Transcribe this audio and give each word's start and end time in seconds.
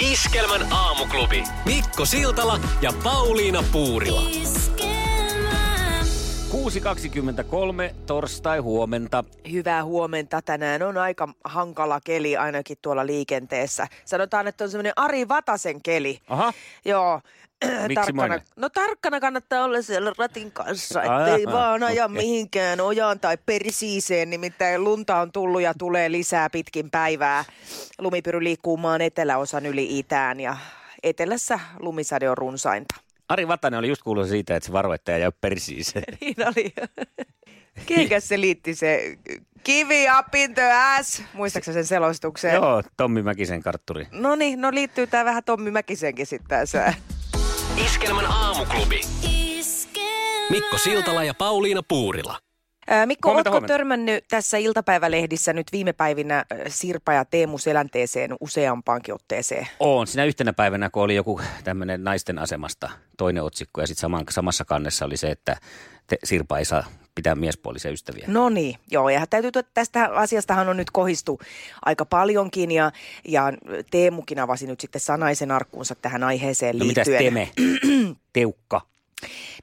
Iskelmän 0.00 0.72
aamuklubi. 0.72 1.44
Mikko 1.64 2.04
Siltala 2.04 2.60
ja 2.82 2.92
Pauliina 3.04 3.64
Puurila. 3.72 4.39
6.23 6.50 7.94
torstai 8.06 8.58
huomenta. 8.58 9.24
Hyvää 9.52 9.84
huomenta. 9.84 10.42
Tänään 10.42 10.82
on 10.82 10.98
aika 10.98 11.28
hankala 11.44 12.00
keli 12.04 12.36
ainakin 12.36 12.76
tuolla 12.82 13.06
liikenteessä. 13.06 13.86
Sanotaan, 14.04 14.46
että 14.48 14.64
on 14.64 14.70
semmoinen 14.70 14.92
Ari 14.96 15.28
Vatasen 15.28 15.82
keli. 15.82 16.18
Aha. 16.28 16.52
Joo. 16.84 17.20
Miksi 17.88 17.94
tarkkana, 17.94 18.38
no 18.56 18.68
tarkkana 18.68 19.20
kannattaa 19.20 19.64
olla 19.64 19.82
siellä 19.82 20.12
ratin 20.18 20.52
kanssa, 20.52 21.02
ettei 21.02 21.44
Aha, 21.46 21.56
vaan 21.56 21.82
aja 21.82 22.04
okei. 22.04 22.16
mihinkään 22.16 22.80
ojaan 22.80 23.20
tai 23.20 23.38
persiiseen. 23.46 24.30
Nimittäin 24.30 24.84
lunta 24.84 25.20
on 25.20 25.32
tullut 25.32 25.62
ja 25.62 25.74
tulee 25.78 26.12
lisää 26.12 26.50
pitkin 26.50 26.90
päivää. 26.90 27.44
Lumipyry 27.98 28.44
liikkuu 28.44 28.76
maan 28.76 29.00
eteläosan 29.00 29.66
yli 29.66 29.98
itään 29.98 30.40
ja 30.40 30.56
etelässä 31.02 31.60
lumisade 31.78 32.30
on 32.30 32.38
runsainta. 32.38 33.09
Ari 33.30 33.48
Vatanen 33.48 33.78
oli 33.78 33.88
just 33.88 34.02
kuullut 34.02 34.28
siitä, 34.28 34.56
että 34.56 34.66
se 34.66 34.72
varoittaja 34.72 35.18
jäi 35.18 35.32
persiiseen. 35.40 36.04
Niin 36.20 36.34
oli. 36.46 36.74
Keikä 37.86 38.20
se 38.20 38.40
liitti 38.40 38.74
se 38.74 39.16
kivi 39.62 40.06
up 40.18 40.34
in 40.34 40.54
the 40.54 40.72
ass. 40.72 41.22
Muistaaksä 41.32 41.72
sen 41.72 41.86
selostuksen? 41.86 42.54
Joo, 42.54 42.82
Tommi 42.96 43.22
Mäkisen 43.22 43.62
kartturi. 43.62 44.06
No 44.12 44.34
niin, 44.34 44.60
no 44.60 44.70
liittyy 44.72 45.06
tää 45.06 45.24
vähän 45.24 45.44
Tommi 45.44 45.70
Mäkisenkin 45.70 46.26
sitten 46.26 46.48
tässä. 46.48 46.94
Iskelmän 47.84 48.26
aamuklubi. 48.26 49.00
Mikko 50.50 50.78
Siltala 50.78 51.24
ja 51.24 51.34
Pauliina 51.34 51.82
Puurila. 51.88 52.38
Mikko, 53.06 53.28
Huomenta, 53.28 53.50
ootko 53.50 53.50
huomenta. 53.50 53.72
törmännyt 53.72 54.24
tässä 54.28 54.56
iltapäivälehdissä 54.56 55.52
nyt 55.52 55.66
viime 55.72 55.92
päivinä 55.92 56.44
Sirpa 56.68 57.12
ja 57.12 57.24
Teemu 57.24 57.58
selänteeseen 57.58 58.36
useampaankin 58.40 59.14
otteeseen? 59.14 59.66
On 59.80 60.06
siinä 60.06 60.24
yhtenä 60.24 60.52
päivänä, 60.52 60.90
kun 60.90 61.02
oli 61.02 61.14
joku 61.14 61.40
tämmöinen 61.64 62.04
naisten 62.04 62.38
asemasta 62.38 62.90
toinen 63.16 63.42
otsikko 63.42 63.80
ja 63.80 63.86
sitten 63.86 64.10
samassa 64.30 64.64
kannessa 64.64 65.04
oli 65.04 65.16
se, 65.16 65.30
että 65.30 65.56
te, 66.06 66.16
Sirpa 66.24 66.58
ei 66.58 66.64
saa 66.64 66.84
pitää 67.14 67.34
miespuolisia 67.34 67.90
ystäviä. 67.90 68.24
No 68.28 68.48
niin, 68.48 68.76
joo, 68.90 69.08
ja 69.08 69.26
täytyy, 69.26 69.50
tästä 69.74 70.04
asiastahan 70.04 70.68
on 70.68 70.76
nyt 70.76 70.90
kohistu 70.90 71.40
aika 71.84 72.04
paljonkin, 72.04 72.70
ja, 72.70 72.92
ja 73.28 73.52
Teemukin 73.90 74.38
avasi 74.38 74.66
nyt 74.66 74.80
sitten 74.80 75.00
sanaisen 75.00 75.50
arkkuunsa 75.50 75.94
tähän 75.94 76.22
aiheeseen 76.24 76.78
No 76.78 76.84
mitäs 76.84 77.06
liittyen. 77.06 77.32
Teme? 77.34 77.50
Teukka. 78.32 78.80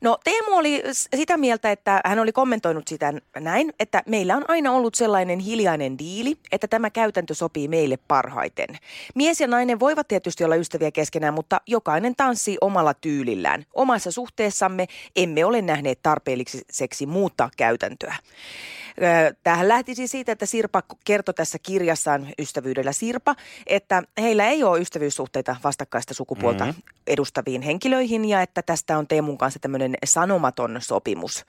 No 0.01 0.17
Teemu 0.23 0.51
oli 0.57 0.83
sitä 1.15 1.37
mieltä, 1.37 1.71
että 1.71 2.01
hän 2.05 2.19
oli 2.19 2.31
kommentoinut 2.31 2.87
sitä 2.87 3.13
näin, 3.39 3.73
että 3.79 4.03
meillä 4.05 4.35
on 4.35 4.45
aina 4.47 4.71
ollut 4.71 4.95
sellainen 4.95 5.39
hiljainen 5.39 5.97
diili, 5.97 6.37
että 6.51 6.67
tämä 6.67 6.89
käytäntö 6.89 7.33
sopii 7.33 7.67
meille 7.67 7.97
parhaiten. 8.07 8.67
Mies 9.15 9.41
ja 9.41 9.47
nainen 9.47 9.79
voivat 9.79 10.07
tietysti 10.07 10.43
olla 10.43 10.55
ystäviä 10.55 10.91
keskenään, 10.91 11.33
mutta 11.33 11.61
jokainen 11.67 12.15
tanssii 12.15 12.57
omalla 12.61 12.93
tyylillään. 12.93 13.65
Omassa 13.73 14.11
suhteessamme 14.11 14.87
emme 15.15 15.45
ole 15.45 15.61
nähneet 15.61 15.99
tarpeelliseksi 16.03 17.05
muuttaa 17.05 17.49
käytäntöä. 17.57 18.15
Ö, 19.01 19.35
Tämähän 19.43 19.67
lähtisi 19.67 20.07
siitä, 20.07 20.31
että 20.31 20.45
Sirpa 20.45 20.83
kertoi 21.05 21.33
tässä 21.33 21.57
kirjassaan 21.63 22.27
Ystävyydellä 22.39 22.91
Sirpa, 22.91 23.35
että 23.67 24.03
heillä 24.21 24.47
ei 24.47 24.63
ole 24.63 24.79
ystävyyssuhteita 24.79 25.55
vastakkaista 25.63 26.13
sukupuolta 26.13 26.65
Mhm. 26.65 26.75
edustaviin 27.07 27.61
henkilöihin 27.61 28.25
ja 28.25 28.41
että 28.41 28.61
tästä 28.61 28.97
on 28.97 29.07
Teemun 29.07 29.37
kanssa 29.37 29.46
tämmöinen 29.59 29.95
sanomaton 30.05 30.77
sopimus. 30.79 31.45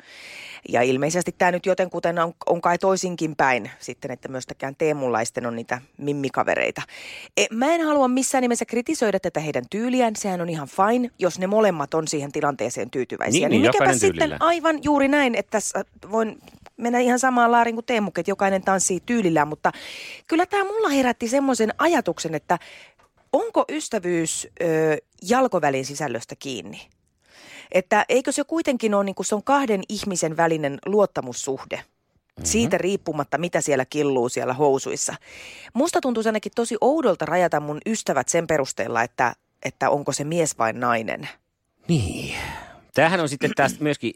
Ja 0.68 0.82
ilmeisesti 0.82 1.34
tämä 1.38 1.52
nyt 1.52 1.66
jotenkuten 1.66 2.18
on, 2.18 2.34
on 2.46 2.60
kai 2.60 2.78
toisinkin 2.78 3.36
päin 3.36 3.70
sitten, 3.78 4.10
että 4.10 4.28
myöstäkään 4.28 4.76
Teemunlaisten 4.76 5.46
on 5.46 5.56
niitä 5.56 5.80
mimmikavereita. 5.98 6.82
E, 7.36 7.46
mä 7.52 7.66
en 7.74 7.80
halua 7.80 8.08
missään 8.08 8.42
nimessä 8.42 8.64
kritisoida 8.64 9.20
tätä 9.20 9.40
heidän 9.40 9.64
tyyliään, 9.70 10.16
sehän 10.16 10.40
on 10.40 10.48
ihan 10.48 10.68
fine, 10.68 11.10
jos 11.18 11.38
ne 11.38 11.46
molemmat 11.46 11.94
on 11.94 12.08
siihen 12.08 12.32
tilanteeseen 12.32 12.90
tyytyväisiä. 12.90 13.48
Niin, 13.48 13.50
niin, 13.50 13.60
mikäpä 13.60 13.76
jokainen 13.76 13.98
sitten 13.98 14.18
tyylillään. 14.18 14.42
aivan 14.42 14.78
juuri 14.82 15.08
näin, 15.08 15.34
että 15.34 15.50
tässä 15.50 15.84
voin 16.10 16.38
mennä 16.76 16.98
ihan 16.98 17.18
samaan 17.18 17.52
laariin 17.52 17.76
kuin 17.76 17.86
Teemuk, 17.86 18.18
että 18.18 18.30
jokainen 18.30 18.62
tanssii 18.62 19.00
tyylillään, 19.06 19.48
mutta 19.48 19.72
kyllä 20.26 20.46
tämä 20.46 20.64
mulla 20.64 20.88
herätti 20.88 21.28
semmoisen 21.28 21.74
ajatuksen, 21.78 22.34
että 22.34 22.58
onko 23.32 23.64
ystävyys 23.68 24.48
ö, 24.62 24.96
jalkovälin 25.22 25.84
sisällöstä 25.84 26.34
kiinni? 26.38 26.88
Että 27.72 28.04
eikö 28.08 28.32
se 28.32 28.44
kuitenkin 28.44 28.94
ole, 28.94 29.04
niin 29.04 29.14
kuin 29.14 29.26
se 29.26 29.34
on 29.34 29.42
kahden 29.42 29.82
ihmisen 29.88 30.36
välinen 30.36 30.78
luottamussuhde, 30.86 31.76
Mhm. 31.76 32.44
siitä 32.44 32.78
riippumatta, 32.78 33.38
mitä 33.38 33.60
siellä 33.60 33.84
killuu 33.84 34.28
siellä 34.28 34.54
housuissa. 34.54 35.14
Musta 35.74 36.00
tuntuu 36.00 36.22
ainakin 36.26 36.52
tosi 36.54 36.76
oudolta 36.80 37.24
rajata 37.26 37.60
mun 37.60 37.80
ystävät 37.86 38.28
sen 38.28 38.46
perusteella, 38.46 39.02
että, 39.02 39.34
että 39.64 39.90
onko 39.90 40.12
se 40.12 40.24
mies 40.24 40.58
vai 40.58 40.72
nainen. 40.72 41.28
Niin. 41.88 42.34
Tämähän 42.94 43.20
on 43.20 43.28
sitten 43.28 43.50
tästä 43.56 43.82
myöskin 43.82 44.14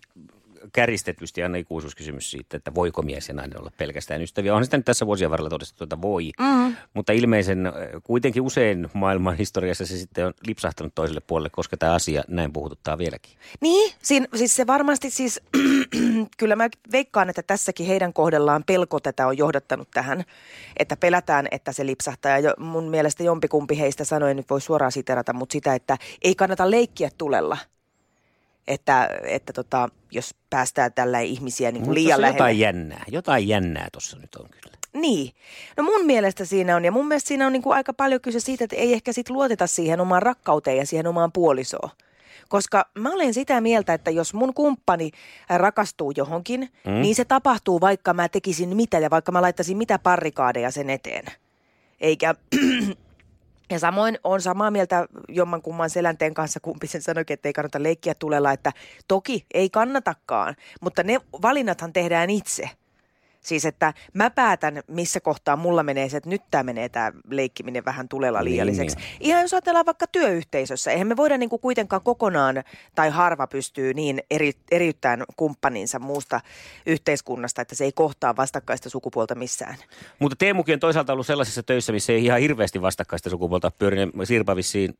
kärjistetysti 0.73 1.43
aina 1.43 1.57
ikuisuuskysymys 1.57 2.31
siitä, 2.31 2.57
että 2.57 2.75
voiko 2.75 3.03
mies 3.03 3.29
ja 3.29 3.35
nainen 3.35 3.61
olla 3.61 3.71
pelkästään 3.79 4.23
ystäviä. 4.23 4.53
Onhan 4.53 4.65
sitä 4.65 4.77
nyt 4.77 4.87
tässä 4.87 5.07
vuosien 5.07 5.31
varrella 5.31 5.51
todistettu, 5.51 5.85
että 5.85 6.03
voi, 6.03 6.31
Mm. 6.41 6.77
mutta 6.95 7.13
ilmeisen 7.13 7.67
äh, 7.67 7.73
kuitenkin 8.05 8.43
usein 8.43 8.89
maailman 8.93 9.37
historiassa 9.37 9.87
se 9.87 9.99
sitten 9.99 10.27
on 10.27 10.35
lipsahtanut 10.47 10.95
toiselle 10.95 11.21
puolelle, 11.27 11.51
koska 11.51 11.77
tämä 11.77 11.93
asia 11.93 12.23
näin 12.29 12.53
puhututtaa 12.53 12.99
vieläkin. 12.99 13.33
Niin, 13.61 13.93
siinä, 14.03 14.27
siis 14.35 14.57
se 14.57 14.67
varmasti 14.67 15.11
siis, 15.11 15.41
kyllä 16.39 16.57
mä 16.57 16.69
veikkaan, 16.93 17.29
että 17.31 17.43
tässäkin 17.43 17.87
heidän 17.87 18.13
kohdallaan 18.13 18.65
pelko 18.65 19.01
tätä 19.01 19.27
on 19.27 19.39
johdattanut 19.39 19.89
tähän, 19.95 20.25
että 20.77 20.97
pelätään, 20.97 21.49
että 21.51 21.73
se 21.73 21.87
lipsahtaa. 21.87 22.39
Ja 22.39 22.55
mun 22.59 22.85
mielestä 22.89 23.23
jompikumpi 23.23 23.79
heistä 23.79 24.05
sanoi, 24.05 24.31
en 24.31 24.37
nyt 24.37 24.51
voi 24.51 24.61
suoraan 24.61 24.93
siterata, 24.93 25.33
mutta 25.33 25.53
sitä, 25.53 25.75
että 25.75 25.97
ei 26.23 26.35
kannata 26.35 26.71
leikkiä 26.71 27.11
tulella. 27.19 27.59
Että, 28.69 29.09
että 29.23 29.53
tota, 29.53 29.89
jos 30.11 30.35
päästään 30.51 30.93
tällä 30.93 31.21
ihmisiä 31.21 31.73
niin 31.73 31.85
kuin 31.85 31.95
liian 31.95 32.21
lähelle. 32.21 32.39
jotain 32.39 32.59
jännää, 32.59 33.05
jotain 33.09 33.49
jännää 33.49 33.89
tuossa 33.93 34.19
nyt 34.19 34.35
on 34.35 34.47
kyllä. 34.51 34.77
Niin. 34.93 35.33
No 35.77 35.83
mun 35.83 36.07
mielestä 36.07 36.45
siinä 36.45 36.77
on, 36.77 36.85
ja 36.85 36.93
mun 36.93 37.09
mielestä 37.09 37.29
siinä 37.29 37.47
on 37.47 37.53
niin 37.53 37.63
kuin 37.63 37.77
aika 37.77 37.93
paljon 37.93 38.21
kyse 38.21 38.41
siitä, 38.41 38.65
että 38.65 38.77
ei 38.77 38.93
ehkä 38.93 39.13
sit 39.13 39.31
luoteta 39.31 39.67
siihen 39.67 40.01
omaan 40.01 40.23
rakkauteen 40.23 40.77
ja 40.77 40.87
siihen 40.87 41.07
omaan 41.07 41.33
puolisoon. 41.33 41.91
Koska 42.49 42.85
mä 42.99 43.13
olen 43.13 43.35
sitä 43.35 43.61
mieltä, 43.61 43.95
että 43.95 44.11
jos 44.11 44.35
mun 44.35 44.55
kumppani 44.55 45.11
rakastuu 45.49 46.13
johonkin, 46.17 46.61
mm. 46.61 46.93
niin 47.03 47.15
se 47.15 47.25
tapahtuu 47.25 47.81
vaikka 47.81 48.15
mä 48.15 48.29
tekisin 48.29 48.77
mitä 48.77 48.99
ja 48.99 49.11
vaikka 49.11 49.33
mä 49.33 49.43
laittaisin 49.43 49.77
mitä 49.77 49.99
parrikaadeja 49.99 50.71
sen 50.71 50.91
eteen. 50.91 51.25
Eikä... 52.01 52.35
Ja 53.73 53.79
samoin 53.79 54.19
on 54.25 54.41
samaa 54.41 54.71
mieltä 54.71 55.07
jommankumman 55.29 55.91
selänteen 55.91 56.35
kanssa, 56.35 56.61
kumpi 56.61 56.87
sen 56.87 57.03
sanoikin, 57.03 57.35
että 57.35 57.49
ei 57.49 57.53
kannata 57.53 57.83
leikkiä 57.83 58.15
tulella, 58.15 58.53
että 58.53 58.73
toki 59.09 59.47
ei 59.55 59.71
kannatakaan, 59.71 60.57
mutta 60.81 61.03
ne 61.03 61.21
valinnathan 61.43 61.93
tehdään 61.93 62.31
itse. 62.31 62.71
Siis, 63.43 63.65
että 63.65 63.95
mä 64.15 64.31
päätän, 64.31 64.83
missä 64.89 65.21
kohtaa 65.21 65.57
mulla 65.57 65.83
menee 65.83 66.09
se, 66.09 66.17
että 66.17 66.31
nyt 66.31 66.43
tämä 66.51 66.63
menee 66.63 66.89
tämä 66.89 67.13
leikkiminen 67.31 67.85
vähän 67.85 68.09
tulella 68.09 68.39
Niin, 68.43 68.53
liialliseksi. 68.53 68.97
niin. 68.97 69.07
Ihan 69.21 69.43
jos 69.43 69.53
ajatellaan 69.55 69.87
vaikka 69.87 70.07
työyhteisössä, 70.07 70.91
eihän 70.93 71.07
me 71.07 71.17
voida 71.17 71.39
niinku 71.39 71.59
kuitenkaan 71.59 72.03
kokonaan 72.03 72.65
tai 72.95 73.11
harva 73.11 73.47
pystyy 73.47 73.95
niin 73.95 74.23
eri, 74.31 74.53
eriyttämään 74.71 75.25
kumppaninsa 75.37 75.99
muusta 75.99 76.41
yhteiskunnasta, 76.87 77.63
että 77.63 77.75
se 77.75 77.85
ei 77.85 77.93
kohtaa 77.93 78.37
vastakkaista 78.37 78.91
sukupuolta 78.91 79.35
missään. 79.35 79.77
Mutta 80.19 80.37
Teemukin 80.37 80.73
on 80.75 80.81
toisaalta 80.81 81.13
ollut 81.13 81.27
sellaisissa 81.27 81.63
töissä, 81.63 81.93
missä 81.93 82.13
ei 82.13 82.25
ihan 82.25 82.41
hirveästi 82.41 82.83
vastakkaista 82.83 83.31
sukupuolta 83.31 83.71
pyörinyt. 83.79 84.15
Sirpa 84.25 84.57
vissiin, 84.57 84.95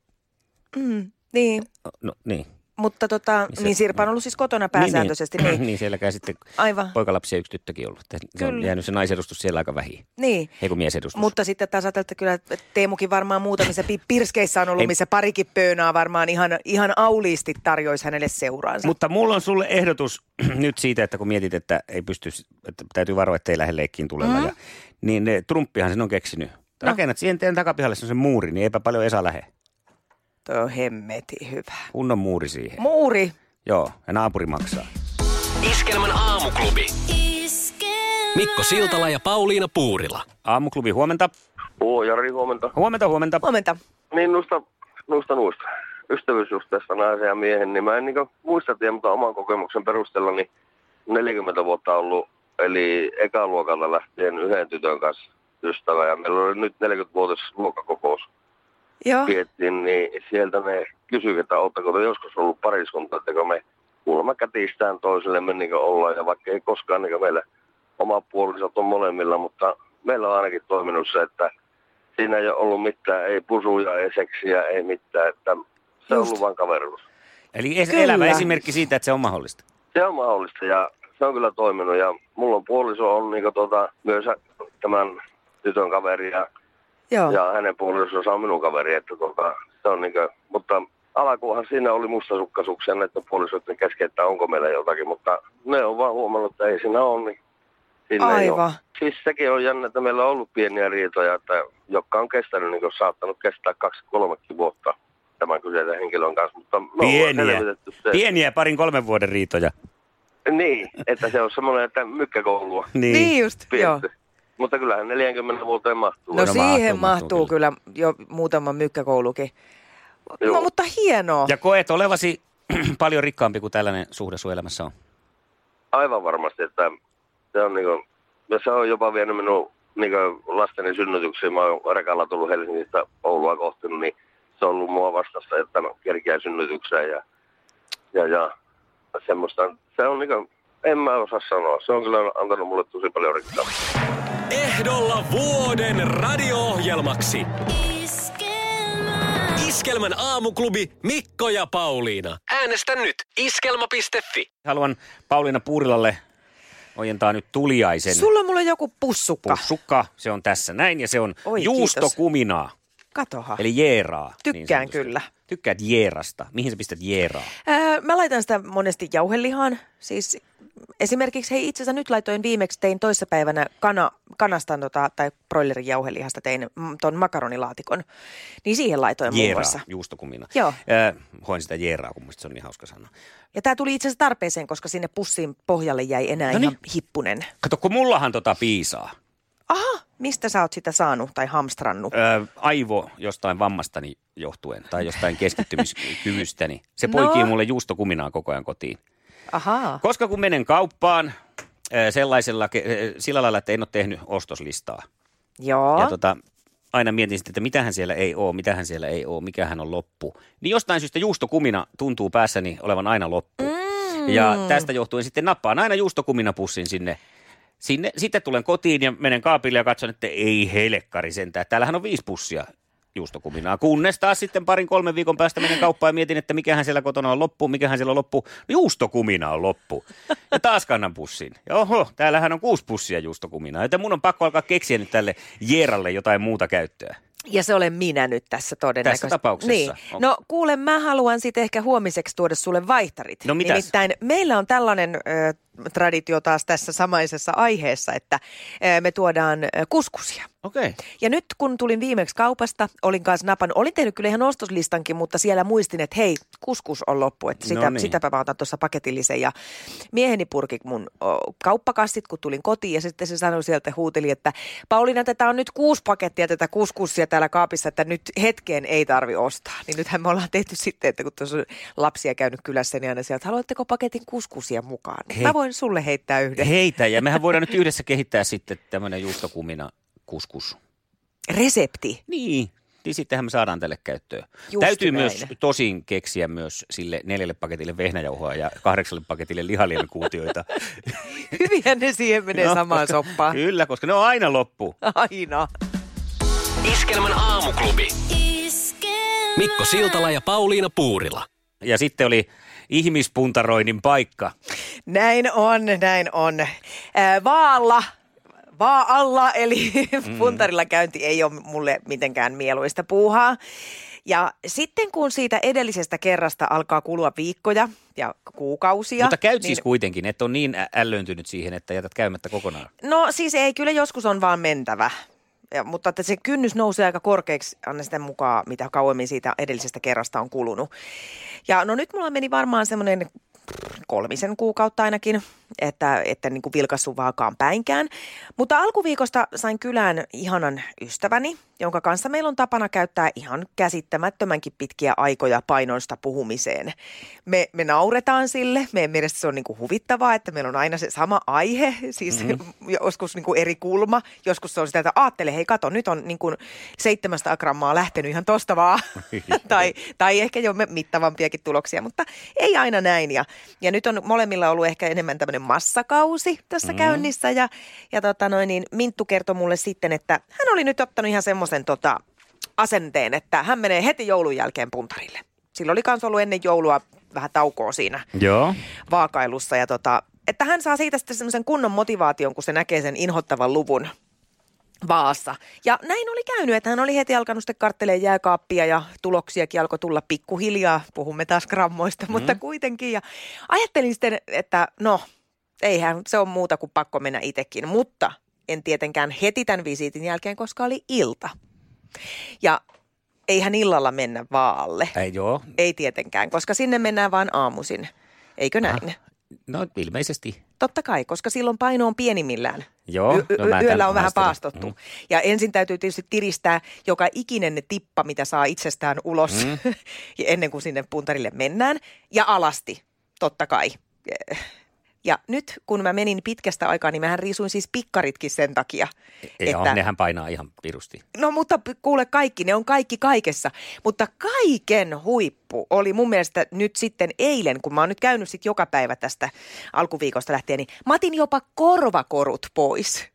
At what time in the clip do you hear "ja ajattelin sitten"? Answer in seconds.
393.13-394.39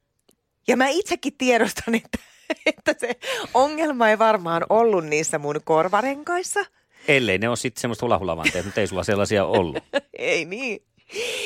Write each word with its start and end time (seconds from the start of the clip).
Ja 0.67 0.77
mä 0.77 0.87
itsekin 0.87 1.33
tiedostan, 1.37 1.95
että, 1.95 2.19
että 2.65 2.95
se 2.97 3.15
ongelma 3.53 4.09
ei 4.09 4.19
varmaan 4.19 4.65
ollut 4.69 5.05
niissä 5.05 5.39
mun 5.39 5.61
korvarenkaissa. 5.63 6.59
Ellei 7.07 7.37
ne 7.37 7.49
on 7.49 7.57
sitten 7.57 7.81
semmoista 7.81 8.05
hulahulavanteet, 8.05 8.65
mutta 8.65 8.81
ei 8.81 8.87
sulla 8.87 9.03
sellaisia 9.03 9.45
ollut. 9.45 9.83
ei 10.13 10.45
niin. 10.45 10.86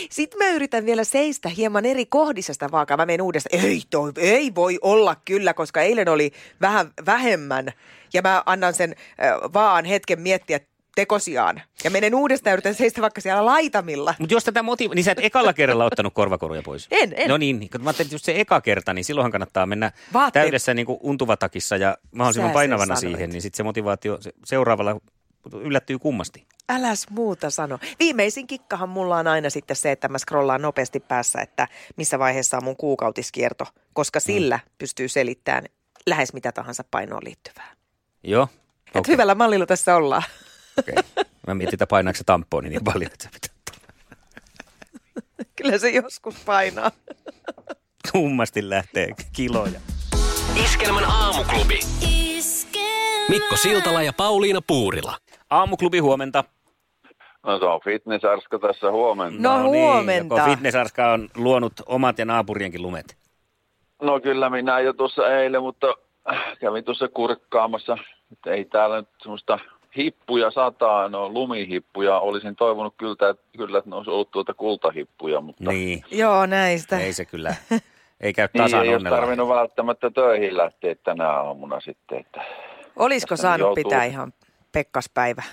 Sitten 0.10 0.38
mä 0.38 0.50
yritän 0.50 0.86
vielä 0.86 1.04
seistä 1.04 1.50
hieman 1.50 1.86
eri 1.86 2.06
kohdissa 2.06 2.54
sitä 2.54 2.72
vaakaa. 2.72 2.98
Mä 2.98 3.06
menen 3.06 3.22
uudestaan, 3.22 3.66
ei, 3.66 3.82
toi, 3.90 4.12
ei 4.18 4.56
voi 4.56 4.80
olla 4.82 5.16
kyllä, 5.26 5.54
koska 5.54 5.82
eilen 5.82 6.10
oli 6.10 6.32
vähän 6.62 6.92
vähemmän. 7.06 7.72
Ja 8.14 8.22
mä 8.22 8.44
annan 8.46 8.74
sen 8.74 8.96
äh, 9.24 9.54
vaan 9.54 9.86
hetken 9.86 10.22
miettiä 10.22 10.60
tekosiaan. 10.96 11.62
Ja 11.84 11.92
menen 11.92 12.16
uudestaan 12.16 12.52
ja 12.52 12.54
yritän 12.54 12.76
seistä 12.76 13.02
vaikka 13.02 13.22
siellä 13.22 13.46
laitamilla. 13.46 14.16
Mutta 14.20 14.34
jos 14.34 14.44
tätä 14.44 14.64
motiiv... 14.64 14.92
niin 14.96 15.04
sä 15.04 15.12
et 15.12 15.20
ekalla 15.22 15.54
kerralla 15.54 15.86
ottanut 15.86 16.14
korvakoruja 16.14 16.62
pois. 16.62 16.88
En, 16.92 17.14
en. 17.16 17.30
No 17.30 17.38
niin, 17.38 17.60
niin 17.60 17.70
kun 17.70 17.84
mä 17.84 17.90
ajattelin, 17.90 18.08
että 18.08 18.16
jos 18.16 18.22
se 18.22 18.40
eka 18.40 18.62
kerta, 18.62 18.94
niin 18.94 19.06
silloinhan 19.06 19.32
kannattaa 19.32 19.66
mennä 19.66 19.92
Vaatteet. 20.14 20.44
täydessä 20.44 20.74
niin 20.74 20.86
kuin 20.86 21.00
untuvatakissa 21.02 21.78
ja 21.78 21.98
mahdollisimman 22.12 22.52
painavana 22.52 22.96
siihen, 22.96 23.30
niin 23.30 23.42
sitten 23.42 23.58
se 23.58 23.64
motivaatio 23.64 24.20
seuraavalla 24.46 25.02
yllättyy 25.54 26.00
kummasti. 26.00 26.48
Äläs 26.70 27.10
muuta 27.10 27.50
sano. 27.50 27.80
Viimeisin 28.00 28.48
kikkahan 28.48 28.90
mulla 28.90 29.18
on 29.18 29.28
aina 29.28 29.50
sitten 29.50 29.76
se, 29.76 29.92
että 29.92 30.08
mä 30.08 30.18
scrollaan 30.18 30.62
nopeasti 30.62 31.00
päässä, 31.00 31.42
että 31.42 31.68
missä 31.96 32.20
vaiheessa 32.20 32.58
on 32.58 32.64
mun 32.64 32.78
kuukautiskierto, 32.78 33.66
koska 33.94 34.20
mm. 34.20 34.22
sillä 34.22 34.58
mm. 34.58 34.72
pystyy 34.78 35.08
selittämään 35.08 35.66
lähes 36.08 36.34
mitä 36.34 36.52
tahansa 36.52 36.84
painoon 36.92 37.24
liittyvää. 37.24 37.76
Joo. 38.24 38.44
Okay. 38.44 39.00
Et 39.00 39.08
hyvällä 39.08 39.36
mallilla 39.36 39.66
tässä 39.66 39.96
ollaan. 39.96 40.24
Okei. 40.80 40.96
Okay. 41.00 41.24
Mä 41.48 41.54
mietin, 41.54 41.76
että 41.76 41.88
painaako 41.88 42.18
se 42.18 42.24
tamponi 42.24 42.70
niin 42.70 42.84
paljon, 42.84 43.12
että 43.12 43.24
se 43.24 43.30
pitää 43.34 43.52
Kyllä 45.56 45.78
se 45.78 45.90
joskus 45.90 46.36
painaa. 46.46 46.92
Kummasti 48.12 48.70
lähtee 48.70 49.10
kiloja. 49.34 49.80
Iskelmän 50.64 51.06
aamuklubi. 51.06 51.80
Mikko 53.30 53.58
Siltala 53.58 54.04
ja 54.04 54.14
Pauliina 54.14 54.62
Puurila. 54.62 55.18
Aamuklubi 55.52 56.00
huomenta. 56.00 56.44
No 57.44 57.60
se 57.60 57.66
on 57.66 57.82
fitnessarska 57.84 58.60
tässä 58.60 58.92
huomenta. 58.92 59.42
No, 59.42 59.58
no 59.58 59.70
huomenta. 59.70 60.36
Niin, 60.36 60.46
fitnessarska 60.46 61.12
on 61.12 61.30
luonut 61.36 61.74
omat 61.86 62.20
ja 62.20 62.26
naapurienkin 62.26 62.82
lumet. 62.82 63.18
No 64.02 64.20
kyllä 64.20 64.50
minä 64.50 64.80
jo 64.80 64.94
tuossa 64.94 65.40
eilen, 65.40 65.62
mutta 65.62 65.88
kävin 66.60 66.84
tuossa 66.84 67.08
kurkkaamassa. 67.08 67.98
Että 68.32 68.52
ei 68.52 68.66
täällä 68.66 68.96
nyt 68.96 69.10
semmoista 69.22 69.60
hippuja 69.98 70.52
sataa, 70.52 71.10
no 71.10 71.30
lumihippuja. 71.30 72.20
Olisin 72.20 72.56
toivonut 72.56 72.94
kyllä, 72.98 73.12
että, 73.12 73.44
kyllä, 73.58 73.78
että 73.78 73.90
ne 73.90 73.96
olisi 73.96 74.12
ollut 74.12 74.32
tuota 74.32 74.54
kultahippuja, 74.54 75.42
mutta... 75.42 75.72
Niin. 75.72 76.04
Joo, 76.12 76.46
näistä. 76.46 77.00
Ei 77.00 77.14
se 77.14 77.26
kyllä. 77.26 77.56
Ei 78.22 78.34
käy 78.34 78.48
tasan 78.58 78.82
niin, 78.82 78.94
ei 78.94 79.12
tarvinnut 79.12 79.50
välttämättä 79.50 80.12
töihin 80.12 80.58
lähteä 80.58 80.96
tänä 80.96 81.30
aamuna 81.30 81.80
sitten, 81.80 82.20
että 82.20 82.42
Olisiko 82.96 83.36
saanut 83.36 83.60
joutuu... 83.60 83.84
pitää 83.84 84.06
ihan 84.06 84.34
pekkaspäivä? 84.72 85.44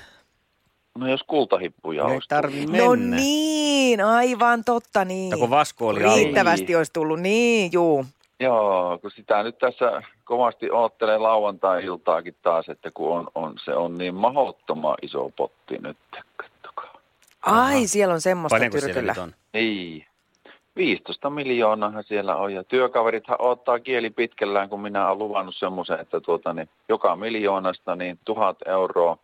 No 0.99 1.09
jos 1.11 1.23
kultahippuja 1.27 2.03
no, 2.05 2.09
olisi 2.11 2.29
No 2.67 2.95
niin, 2.95 4.01
aivan 4.01 4.65
totta 4.65 5.05
niin. 5.05 5.31
Ja 5.31 5.37
kun 5.37 5.51
vasku 5.51 5.87
oli 5.87 6.03
Riittävästi 6.03 6.75
alla. 6.75 6.79
olisi 6.81 6.93
tullut, 6.93 7.21
niin 7.21 7.73
juu. 7.73 8.07
Joo, 8.41 8.99
kun 8.99 9.11
sitä 9.11 9.43
nyt 9.43 9.59
tässä 9.59 10.03
kovasti 10.25 10.71
oottelee 10.71 11.19
lauantai-iltaakin 11.19 12.37
taas, 12.43 12.69
että 12.69 12.91
kun 12.91 13.19
on, 13.19 13.29
on, 13.35 13.55
se 13.65 13.75
on 13.75 13.99
niin 13.99 14.15
mahdottoman 14.15 14.97
iso 15.03 15.31
potti 15.37 15.79
nyt, 15.79 15.97
kattokaa. 16.37 17.01
Ai, 17.43 17.77
Aha. 17.77 17.87
siellä 17.87 18.15
on 18.15 18.21
semmoista 18.21 18.55
Paljonko 18.55 18.79
tyrkyllä. 18.81 19.15
on? 19.19 19.35
Niin, 19.53 20.07
15 20.79 21.31
miljoonaa 21.31 22.03
siellä 22.03 22.37
on 22.37 22.55
ja 22.55 22.65
työkaverithan 22.65 23.37
ottaa 23.41 23.81
kieli 23.81 24.11
pitkällään, 24.11 24.69
kun 24.69 24.81
minä 24.81 25.07
olen 25.07 25.19
luvannut 25.19 25.57
semmoisen, 25.57 26.01
että 26.01 26.21
tuota, 26.21 26.53
niin 26.53 26.69
joka 26.89 27.17
miljoonasta 27.17 27.97
niin 27.97 28.19
tuhat 28.25 28.57
euroa 28.67 29.19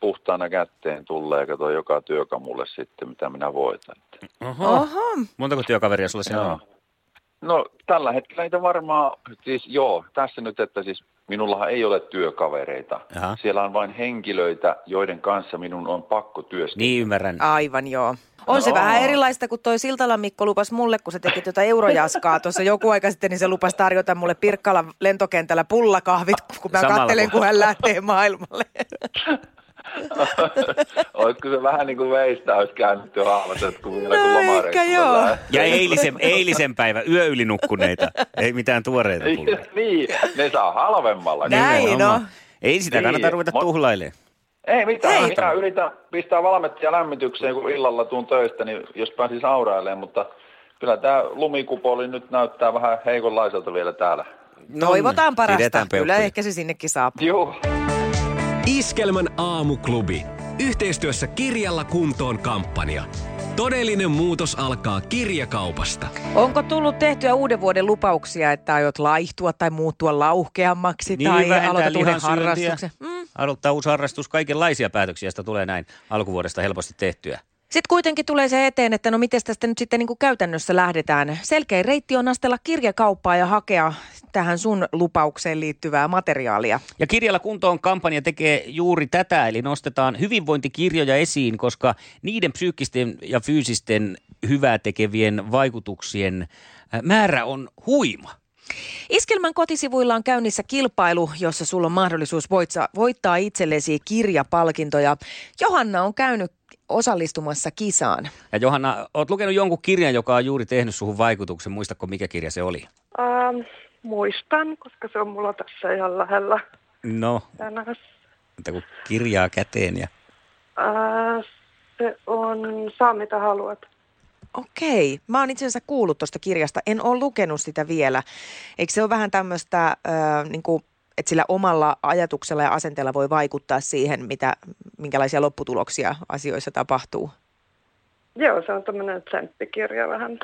puhtaana 0.00 0.48
kätteen 0.48 1.04
tulee, 1.04 1.46
kato 1.46 1.70
joka 1.70 2.02
työkamulle 2.02 2.66
sitten, 2.66 3.08
mitä 3.08 3.30
minä 3.30 3.54
voitan. 3.54 3.96
Oho. 4.40 4.74
Oho. 4.74 5.16
Montako 5.36 5.62
työkaveria 5.66 6.08
sulla 6.08 6.22
siellä 6.22 6.52
on? 6.52 6.58
No 7.40 7.66
tällä 7.86 8.12
hetkellä 8.12 8.42
niitä 8.42 8.62
varmaan, 8.62 9.12
siis 9.44 9.64
joo, 9.66 10.04
tässä 10.14 10.40
nyt, 10.40 10.60
että 10.60 10.82
siis 10.82 11.04
minullahan 11.28 11.70
ei 11.70 11.84
ole 11.84 12.00
työkavereita. 12.00 13.00
Aha. 13.16 13.36
Siellä 13.42 13.62
on 13.62 13.72
vain 13.72 13.90
henkilöitä, 13.90 14.76
joiden 14.86 15.20
kanssa 15.20 15.58
minun 15.58 15.88
on 15.88 16.02
pakko 16.02 16.42
työskennellä. 16.42 16.88
Niin 16.88 17.02
ymmärrän. 17.02 17.40
Aivan 17.40 17.86
joo. 17.86 18.14
On 18.46 18.54
no. 18.54 18.60
se 18.60 18.74
vähän 18.74 19.02
erilaista 19.02 19.48
kuin 19.48 19.60
toi 19.60 19.78
Siltalan 19.78 20.20
Mikko 20.20 20.46
lupas 20.46 20.72
mulle, 20.72 20.98
kun 20.98 21.12
se 21.12 21.18
teki 21.18 21.42
tuota 21.42 21.62
eurojaskaa 21.62 22.40
tuossa 22.40 22.62
joku 22.62 22.90
aika 22.90 23.10
sitten, 23.10 23.30
niin 23.30 23.38
se 23.38 23.48
lupas 23.48 23.74
tarjota 23.74 24.14
mulle 24.14 24.34
Pirkkalan 24.34 24.92
lentokentällä 25.00 25.64
pullakahvit, 25.64 26.36
kun 26.62 26.70
mä 26.72 26.80
Samalla 26.80 26.98
kattelen, 26.98 27.30
kun 27.30 27.44
hän 27.44 27.58
lähtee 27.58 28.00
maailmalle. 28.00 28.64
Olisiko 31.14 31.48
se 31.48 31.62
vähän 31.62 31.86
niin 31.86 31.96
kuin 31.96 32.10
veistä 32.10 32.54
olisi 32.54 32.72
käännytty 32.72 33.20
haavat, 33.22 33.58
kun 33.82 34.00
vielä 34.00 34.16
no, 34.16 34.62
kun 34.62 34.92
joo. 34.92 35.28
Ja 35.50 35.62
eilisen, 35.62 36.16
eilisen 36.18 36.74
päivä 36.74 37.02
yöylinukkuneita, 37.10 38.08
ei 38.36 38.52
mitään 38.52 38.82
tuoreita 38.82 39.24
pullia. 39.36 39.58
niin, 39.74 40.08
ne 40.36 40.50
saa 40.50 40.72
halvemmalla. 40.72 41.48
Näin 41.48 41.98
no. 41.98 42.20
Ei 42.62 42.80
sitä 42.80 43.02
kannata 43.02 43.26
niin. 43.26 43.32
ruveta 43.32 43.52
tuhlailemaan. 43.52 44.16
Ei 44.66 44.86
mitään, 44.86 45.14
Ei. 45.14 45.28
minä 45.28 45.52
yritän 45.52 45.90
pistää 46.10 46.42
valmettia 46.42 46.92
lämmitykseen, 46.92 47.54
kun 47.54 47.70
illalla 47.70 48.04
tuun 48.04 48.26
töistä, 48.26 48.64
niin 48.64 48.84
jos 48.94 49.10
pääsin 49.10 49.44
aurailemaan, 49.44 49.98
mutta 49.98 50.26
kyllä 50.80 50.96
tämä 50.96 51.24
lumikupoli 51.30 52.08
nyt 52.08 52.30
näyttää 52.30 52.74
vähän 52.74 52.98
heikonlaiselta 53.04 53.74
vielä 53.74 53.92
täällä. 53.92 54.24
No, 54.68 54.86
Toivotaan 54.86 55.36
parasta. 55.36 55.86
Kyllä 55.90 56.16
ehkä 56.16 56.42
se 56.42 56.52
sinnekin 56.52 56.90
saapuu. 56.90 57.26
Joo. 57.26 57.54
Iskelmän 58.66 59.28
aamuklubi. 59.36 60.26
Yhteistyössä 60.58 61.26
Kirjalla 61.26 61.84
kuntoon 61.84 62.38
kampanja. 62.38 63.04
Todellinen 63.56 64.10
muutos 64.10 64.54
alkaa 64.54 65.00
kirjakaupasta. 65.00 66.06
Onko 66.34 66.62
tullut 66.62 66.98
tehtyä 66.98 67.34
uuden 67.34 67.60
vuoden 67.60 67.86
lupauksia, 67.86 68.52
että 68.52 68.74
aiot 68.74 68.98
laihtua 68.98 69.52
tai 69.52 69.70
muuttua 69.70 70.18
lauhkeammaksi 70.18 71.16
Niin, 71.16 71.30
tai 71.30 71.66
aloitat 71.66 71.96
uuden 71.96 72.20
harrastuksen? 72.20 72.90
Mm. 73.00 73.28
Aloittaa 73.38 73.72
uusi 73.72 73.88
harrastus, 73.88 74.28
kaikenlaisia 74.28 74.90
päätöksiä 74.90 75.30
sitä 75.30 75.42
tulee 75.42 75.66
näin 75.66 75.86
alkuvuodesta 76.10 76.62
helposti 76.62 76.94
tehtyä. 76.96 77.40
Sitten 77.66 77.88
kuitenkin 77.88 78.26
tulee 78.26 78.48
se 78.48 78.66
eteen, 78.66 78.92
että 78.92 79.10
no 79.10 79.18
miten 79.18 79.40
tästä 79.44 79.66
nyt 79.66 79.78
sitten 79.78 79.98
niin 79.98 80.06
kuin 80.06 80.18
käytännössä 80.18 80.76
lähdetään. 80.76 81.38
Selkeä 81.42 81.82
reitti 81.82 82.16
on 82.16 82.28
astella 82.28 82.58
kirjakauppaa 82.58 83.36
ja 83.36 83.46
hakea 83.46 83.92
tähän 84.32 84.58
sun 84.58 84.88
lupaukseen 84.92 85.60
liittyvää 85.60 86.08
materiaalia. 86.08 86.80
Ja 86.98 87.06
Kirjalla 87.06 87.38
kuntoon 87.38 87.80
kampanja 87.80 88.22
tekee 88.22 88.64
juuri 88.66 89.06
tätä, 89.06 89.48
eli 89.48 89.62
nostetaan 89.62 90.20
hyvinvointikirjoja 90.20 91.16
esiin, 91.16 91.58
koska 91.58 91.94
niiden 92.22 92.52
psyykkisten 92.52 93.18
ja 93.22 93.40
fyysisten 93.40 94.16
hyvää 94.48 94.78
tekevien 94.78 95.52
vaikutuksien 95.52 96.42
äh, 96.94 97.02
määrä 97.02 97.44
on 97.44 97.68
huima. 97.86 98.30
Iskelmän 99.10 99.54
kotisivuilla 99.54 100.14
on 100.14 100.24
käynnissä 100.24 100.62
kilpailu, 100.62 101.30
jossa 101.40 101.64
sulla 101.64 101.86
on 101.86 101.92
mahdollisuus 101.92 102.50
voittaa, 102.50 102.88
voittaa 102.94 103.36
itsellesi 103.36 103.98
kirjapalkintoja. 104.04 105.16
Johanna 105.60 106.02
on 106.02 106.14
käynyt 106.14 106.52
osallistumassa 106.88 107.70
kisaan. 107.70 108.28
Ja 108.52 108.58
Johanna, 108.58 109.06
oot 109.14 109.30
lukenut 109.30 109.54
jonkun 109.54 109.82
kirjan, 109.82 110.14
joka 110.14 110.34
on 110.34 110.44
juuri 110.44 110.66
tehnyt 110.66 110.94
suhun 110.94 111.18
vaikutuksen. 111.18 111.72
Muistatko, 111.72 112.06
mikä 112.06 112.28
kirja 112.28 112.50
se 112.50 112.62
oli? 112.62 112.84
Ähm, 113.18 113.56
muistan, 114.02 114.76
koska 114.76 115.08
se 115.12 115.18
on 115.18 115.28
mulla 115.28 115.52
tässä 115.52 115.94
ihan 115.94 116.18
lähellä 116.18 116.60
No, 117.12 117.42
että 118.58 118.72
kun 118.72 118.82
kirjaa 119.08 119.48
käteen 119.48 119.96
ja... 119.96 120.08
Äh, 120.78 121.44
se 121.98 122.16
on 122.26 122.58
Saa 122.98 123.14
mitä 123.14 123.38
haluat. 123.38 123.78
Okei, 124.54 125.20
mä 125.26 125.40
oon 125.40 125.50
itse 125.50 125.64
asiassa 125.64 125.86
kuullut 125.86 126.18
tuosta 126.18 126.38
kirjasta, 126.38 126.80
en 126.86 127.02
ole 127.02 127.18
lukenut 127.18 127.60
sitä 127.60 127.88
vielä. 127.88 128.22
Eikö 128.78 128.92
se 128.92 129.02
ole 129.02 129.10
vähän 129.10 129.30
tämmöistä, 129.30 129.86
äh, 129.86 130.48
niin 130.48 130.62
kuin, 130.62 130.84
että 131.18 131.28
sillä 131.28 131.44
omalla 131.48 131.96
ajatuksella 132.02 132.62
ja 132.62 132.70
asenteella 132.70 133.14
voi 133.14 133.30
vaikuttaa 133.30 133.80
siihen, 133.80 134.26
mitä, 134.26 134.52
minkälaisia 134.98 135.40
lopputuloksia 135.40 136.14
asioissa 136.28 136.70
tapahtuu? 136.70 137.30
Joo, 138.36 138.62
se 138.66 138.72
on 138.72 138.82
tämmöinen 138.82 139.22
tsemppikirja 139.22 140.08
vähän. 140.08 140.38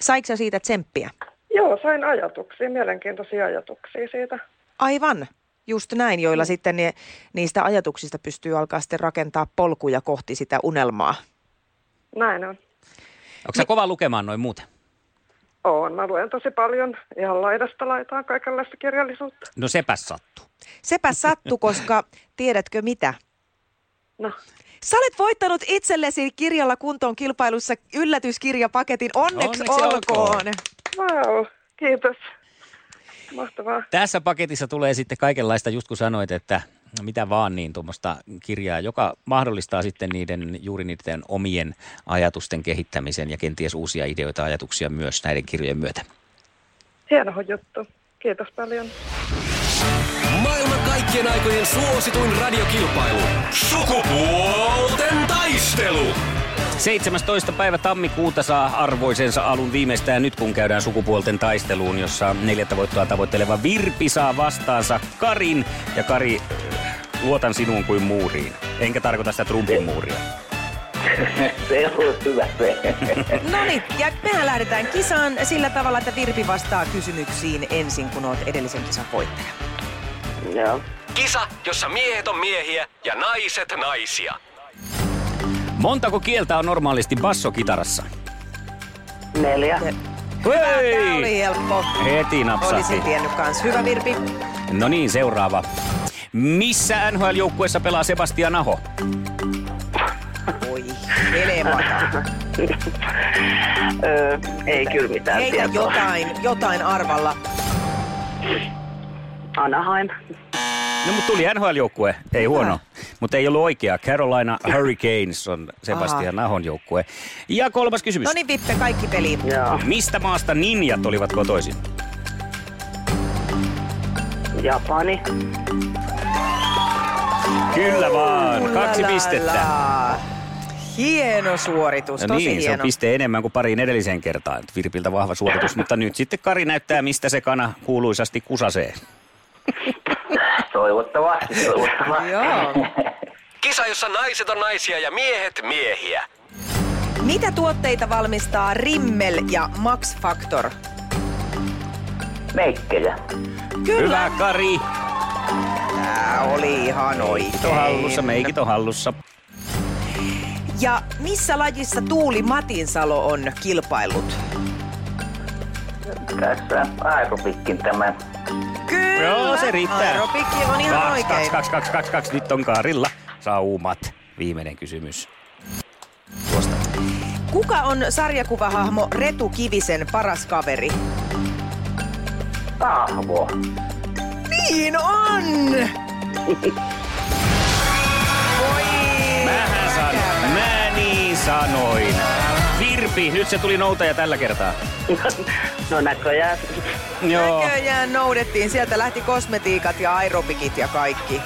Saiko 0.00 0.26
sä 0.26 0.36
siitä 0.36 0.60
tsemppiä? 0.60 1.10
Joo, 1.54 1.78
sain 1.82 2.04
ajatuksia, 2.04 2.70
mielenkiintoisia 2.70 3.46
ajatuksia 3.46 4.08
siitä. 4.10 4.38
Aivan, 4.78 5.26
just 5.66 5.92
näin, 5.92 6.20
joilla 6.20 6.44
sitten 6.44 6.76
ne, 6.76 6.92
niistä 7.32 7.64
ajatuksista 7.64 8.18
pystyy 8.18 8.58
alkaa 8.58 8.80
sitten 8.80 9.00
rakentaa 9.00 9.46
polkuja 9.56 10.00
kohti 10.00 10.34
sitä 10.34 10.58
unelmaa. 10.62 11.14
Näin 12.16 12.44
on. 12.44 12.50
Onko 12.50 13.56
sä 13.56 13.64
kova 13.64 13.86
lukemaan 13.86 14.26
noin 14.26 14.40
muuten? 14.40 14.64
Oon. 15.66 15.92
Mä 15.94 16.06
luen 16.06 16.30
tosi 16.30 16.50
paljon 16.50 16.96
ihan 17.20 17.42
laidasta 17.42 17.88
laitaan 17.88 18.24
kaikenlaista 18.24 18.76
kirjallisuutta. 18.76 19.50
No 19.56 19.68
sepäs 19.68 20.00
sattuu. 20.00 20.44
Sepä 20.82 21.12
sattu, 21.12 21.58
koska 21.58 22.04
tiedätkö 22.36 22.82
mitä? 22.82 23.14
No, 24.18 24.32
Sä 24.82 24.96
olet 24.96 25.18
voittanut 25.18 25.62
itsellesi 25.66 26.30
kirjalla 26.30 26.76
kuntoon 26.76 27.16
kilpailussa 27.16 27.74
yllätyskirjapaketin. 27.94 29.10
Onneksi, 29.14 29.62
Onneksi 29.68 29.84
olkoon. 29.84 30.28
olkoon. 30.28 30.54
wow, 30.98 31.44
kiitos. 31.76 32.16
Mahtavaa. 33.34 33.82
Tässä 33.90 34.20
paketissa 34.20 34.68
tulee 34.68 34.94
sitten 34.94 35.18
kaikenlaista, 35.18 35.70
just 35.70 35.88
kun 35.88 35.96
sanoit, 35.96 36.30
että 36.30 36.60
mitä 37.02 37.28
vaan 37.28 37.56
niin 37.56 37.72
tuommoista 37.72 38.16
kirjaa, 38.42 38.80
joka 38.80 39.16
mahdollistaa 39.24 39.82
sitten 39.82 40.10
niiden 40.10 40.58
juuri 40.62 40.84
niiden 40.84 41.22
omien 41.28 41.74
ajatusten 42.06 42.62
kehittämisen 42.62 43.30
ja 43.30 43.36
kenties 43.36 43.74
uusia 43.74 44.04
ideoita 44.06 44.42
ja 44.42 44.46
ajatuksia 44.46 44.90
myös 44.90 45.24
näiden 45.24 45.46
kirjojen 45.46 45.78
myötä. 45.78 46.02
Hieno 47.10 47.40
juttu. 47.40 47.86
Kiitos 48.18 48.48
paljon. 48.56 48.86
Maailman 50.42 50.78
kaikkien 50.78 51.32
aikojen 51.32 51.66
suosituin 51.66 52.36
radiokilpailu. 52.40 53.20
Sukupuolten 53.50 55.26
taistelu. 55.28 56.06
17. 56.78 57.52
päivä 57.52 57.78
tammikuuta 57.78 58.42
saa 58.42 58.66
arvoisensa 58.84 59.42
alun 59.42 59.72
viimeistään 59.72 60.22
nyt, 60.22 60.36
kun 60.36 60.54
käydään 60.54 60.82
sukupuolten 60.82 61.38
taisteluun, 61.38 61.98
jossa 61.98 62.34
neljättä 62.34 62.76
voittoa 62.76 63.06
tavoitteleva 63.06 63.62
Virpi 63.62 64.08
saa 64.08 64.36
vastaansa 64.36 65.00
Karin. 65.18 65.64
Ja 65.96 66.02
Kari, 66.02 66.40
luotan 67.22 67.54
sinuun 67.54 67.84
kuin 67.84 68.02
muuriin. 68.02 68.52
Enkä 68.80 69.00
tarkoita 69.00 69.32
sitä 69.32 69.44
Trumpin 69.44 69.82
muuria. 69.82 70.14
Se 71.68 71.86
on 71.86 72.14
hyvä 72.24 72.46
se. 72.58 72.76
No 73.52 73.64
niin, 73.64 73.82
ja 73.98 74.12
mehän 74.22 74.46
lähdetään 74.46 74.86
kisaan 74.86 75.32
sillä 75.42 75.70
tavalla, 75.70 75.98
että 75.98 76.14
Virpi 76.16 76.46
vastaa 76.46 76.84
kysymyksiin 76.92 77.66
ensin, 77.70 78.10
kun 78.10 78.24
oot 78.24 78.38
edellisen 78.46 78.84
kisan 78.84 79.04
voittaja. 79.12 79.48
Joo. 80.54 80.80
Kisa, 81.14 81.40
jossa 81.66 81.88
miehet 81.88 82.28
on 82.28 82.38
miehiä 82.38 82.86
ja 83.04 83.14
naiset 83.14 83.72
naisia. 83.80 84.34
Montako 85.78 86.20
kieltä 86.20 86.58
on 86.58 86.66
normaalisti 86.66 87.16
bassokitarassa? 87.16 88.02
Neljä. 89.40 89.80
Tämä 90.42 91.16
oli 91.18 91.38
helppo. 91.38 91.84
Heti 92.04 92.44
napsahti. 92.44 92.74
Olisin 92.76 93.02
tiennyt 93.02 93.32
kans. 93.32 93.64
Hyvä 93.64 93.84
Virpi. 93.84 94.16
No 94.72 94.88
niin, 94.88 95.10
seuraava. 95.10 95.62
Missä 96.36 97.10
NHL-joukkueessa 97.10 97.80
pelaa 97.80 98.02
Sebastian 98.02 98.54
Aho? 98.54 98.80
Oi, 100.70 100.84
helevata. 101.30 102.22
Öö, 104.04 104.38
ei 104.66 104.86
kyllä 104.86 105.08
mitään 105.08 105.38
Heitä 105.40 105.56
tietoa. 105.56 105.82
jotain, 105.92 106.28
jotain 106.42 106.82
arvalla. 106.82 107.36
Anaheim. 109.56 110.08
No 111.06 111.12
mutta 111.12 111.32
tuli 111.32 111.46
NHL-joukkue, 111.54 112.14
ei 112.34 112.44
huono. 112.44 112.80
Mutta 113.20 113.36
ei 113.36 113.48
ollut 113.48 113.62
oikea. 113.62 113.98
Carolina 113.98 114.58
Hurricanes 114.74 115.48
on 115.48 115.68
Sebastian 115.82 116.38
Ahon 116.38 116.64
joukkue. 116.64 117.04
Ja 117.48 117.70
kolmas 117.70 118.02
kysymys. 118.02 118.26
No 118.26 118.32
niin 118.34 118.48
Vippe, 118.48 118.74
kaikki 118.78 119.06
peli. 119.06 119.38
Joo. 119.44 119.80
Mistä 119.84 120.18
maasta 120.18 120.54
ninjat 120.54 121.06
olivat 121.06 121.32
kotoisin? 121.32 121.74
Japani. 124.62 125.22
Kyllä 127.76 128.12
vaan, 128.12 128.62
kaksi 128.72 129.04
pistettä. 129.04 129.62
Hieno 130.96 131.56
suoritus, 131.56 132.20
No 132.20 132.26
tosi 132.26 132.46
niin, 132.48 132.62
se 132.62 132.68
on 132.68 132.70
hieno. 132.70 132.82
piste 132.82 133.14
enemmän 133.14 133.42
kuin 133.42 133.52
pariin 133.52 133.78
edelliseen 133.80 134.20
kertaan. 134.20 134.62
Virpiltä 134.76 135.12
vahva 135.12 135.34
suoritus, 135.34 135.76
mutta 135.80 135.96
nyt 135.96 136.14
sitten 136.14 136.38
Kari 136.42 136.64
näyttää, 136.64 137.02
mistä 137.02 137.28
se 137.28 137.40
kana 137.40 137.72
kuuluisasti 137.84 138.40
kusasee. 138.40 138.94
Toivottavasti, 140.72 141.54
toivottavasti. 141.64 142.30
Joo. 142.30 142.86
Kisa, 143.60 143.86
jossa 143.86 144.08
naiset 144.08 144.48
on 144.48 144.60
naisia 144.60 144.98
ja 144.98 145.10
miehet 145.10 145.60
miehiä. 145.62 146.22
Mitä 147.22 147.52
tuotteita 147.52 148.08
valmistaa 148.08 148.74
Rimmel 148.74 149.38
ja 149.50 149.70
Max 149.78 150.16
Factor? 150.20 150.70
Meikkejä. 152.54 153.18
Hyvä 153.86 154.30
Kari. 154.38 154.78
Tää 156.16 156.42
oli 156.42 156.84
ihan 156.86 157.16
Meikit 157.16 157.64
on 157.64 157.74
hallussa, 157.74 158.06
oikein. 158.06 158.24
meikit 158.26 158.58
on 158.58 158.66
hallussa. 158.66 159.12
Ja 160.80 161.02
missä 161.18 161.58
lajissa 161.58 162.00
Tuuli 162.02 162.42
Matinsalo 162.42 163.26
on 163.26 163.52
kilpailut? 163.60 164.36
Tässä 166.40 166.86
aerobikkin 167.04 167.78
tämä. 167.78 168.14
Kyllä. 168.86 169.22
Joo, 169.22 169.56
se 169.56 169.70
riittää. 169.70 169.98
Aerobikki 169.98 170.56
on 170.74 170.80
ihan 170.80 171.02
Kaksi, 171.02 171.12
oikein. 171.12 171.28
kaksi, 171.28 171.50
kaksi, 171.50 171.70
kaksi, 171.70 171.92
kaksi, 171.92 172.12
kaksi. 172.12 172.32
Nyt 172.34 172.52
on 172.52 172.64
Karilla 172.64 173.10
saumat. 173.40 174.14
Viimeinen 174.38 174.76
kysymys. 174.76 175.28
Tuosta. 176.50 176.76
Kuka 177.52 177.82
on 177.82 177.98
sarjakuvahahmo 178.08 179.08
Retu 179.14 179.48
Kivisen 179.48 180.06
paras 180.12 180.46
kaveri? 180.46 180.88
Ahvo. 182.80 183.48
Niin 184.48 184.98
on! 184.98 186.05
Voi! 186.46 186.56
Mähän 189.44 189.90
sanoin. 189.94 190.52
Mä 190.52 190.90
niin 190.96 191.36
sanoin. 191.36 192.14
Virpi, 192.78 193.30
nyt 193.30 193.48
se 193.48 193.58
tuli 193.58 193.76
noutaja 193.76 194.14
tällä 194.14 194.38
kertaa. 194.38 194.72
No 195.90 196.00
näköjään. 196.00 196.58
Joo. 197.22 197.60
Näköjään 197.64 198.12
noudettiin. 198.12 198.70
Sieltä 198.70 198.98
lähti 198.98 199.20
kosmetiikat 199.20 200.00
ja 200.00 200.16
aerobikit 200.16 200.78
ja 200.78 200.88
kaikki. 200.88 201.40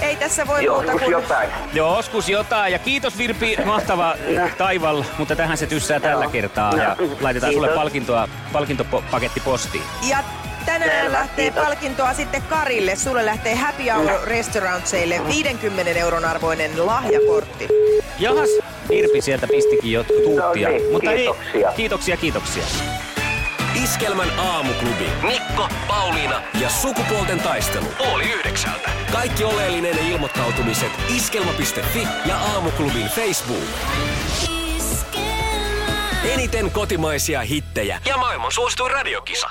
Ei 0.00 0.16
tässä 0.16 0.46
voi 0.46 0.68
muuta 0.68 0.82
Joskus 0.82 1.00
kuin... 1.02 1.10
jotain. 1.12 1.48
Joskus 1.72 2.28
jotain. 2.28 2.72
Ja 2.72 2.78
kiitos 2.78 3.18
Virpi, 3.18 3.56
mahtava 3.64 4.14
taival, 4.58 5.04
mutta 5.18 5.36
tähän 5.36 5.58
se 5.58 5.66
tyssää 5.66 6.00
tällä 6.00 6.24
Joo. 6.24 6.30
kertaa. 6.32 6.76
Ja 6.76 6.96
Joo. 6.98 7.08
laitetaan 7.20 7.52
sulle 7.52 7.66
Kiitos. 7.66 7.82
palkintoa, 7.82 8.28
palkintopaketti 8.52 9.40
postiin. 9.40 9.84
Ja 10.08 10.18
tänään 10.78 11.12
lähtee 11.12 11.44
kiitos. 11.44 11.64
palkintoa 11.64 12.14
sitten 12.14 12.42
Karille. 12.42 12.96
Sulle 12.96 13.26
lähtee 13.26 13.54
Happy 13.54 13.82
Hour 13.90 14.28
Restaurantseille 14.28 15.20
50 15.26 15.90
euron 15.92 16.24
arvoinen 16.24 16.86
lahjakortti. 16.86 17.68
Jahas, 18.18 18.48
Irpi 18.90 19.20
sieltä 19.20 19.46
pistikin 19.46 19.92
jo 19.92 20.04
tuuttia. 20.04 20.68
No 20.68 20.74
niin, 20.74 20.92
Mutta 20.92 21.10
kiitoksia. 21.10 21.68
Ei, 21.68 21.76
kiitoksia, 21.76 22.16
kiitoksia. 22.16 22.62
Iskelmän 23.84 24.38
aamuklubi. 24.38 25.06
Mikko, 25.22 25.68
Pauliina 25.88 26.42
ja 26.60 26.68
sukupuolten 26.68 27.40
taistelu. 27.40 27.86
Oli 27.98 28.24
yhdeksältä. 28.32 28.90
Kaikki 29.12 29.44
oleellinen 29.44 29.98
ilmoittautumiset 29.98 30.92
iskelma.fi 31.16 32.08
ja 32.26 32.36
aamuklubin 32.36 33.06
Facebook. 33.06 33.64
Eniten 36.24 36.70
kotimaisia 36.70 37.40
hittejä 37.40 38.00
ja 38.04 38.16
maailman 38.16 38.52
suosituin 38.52 38.90
radiokisa. 38.90 39.50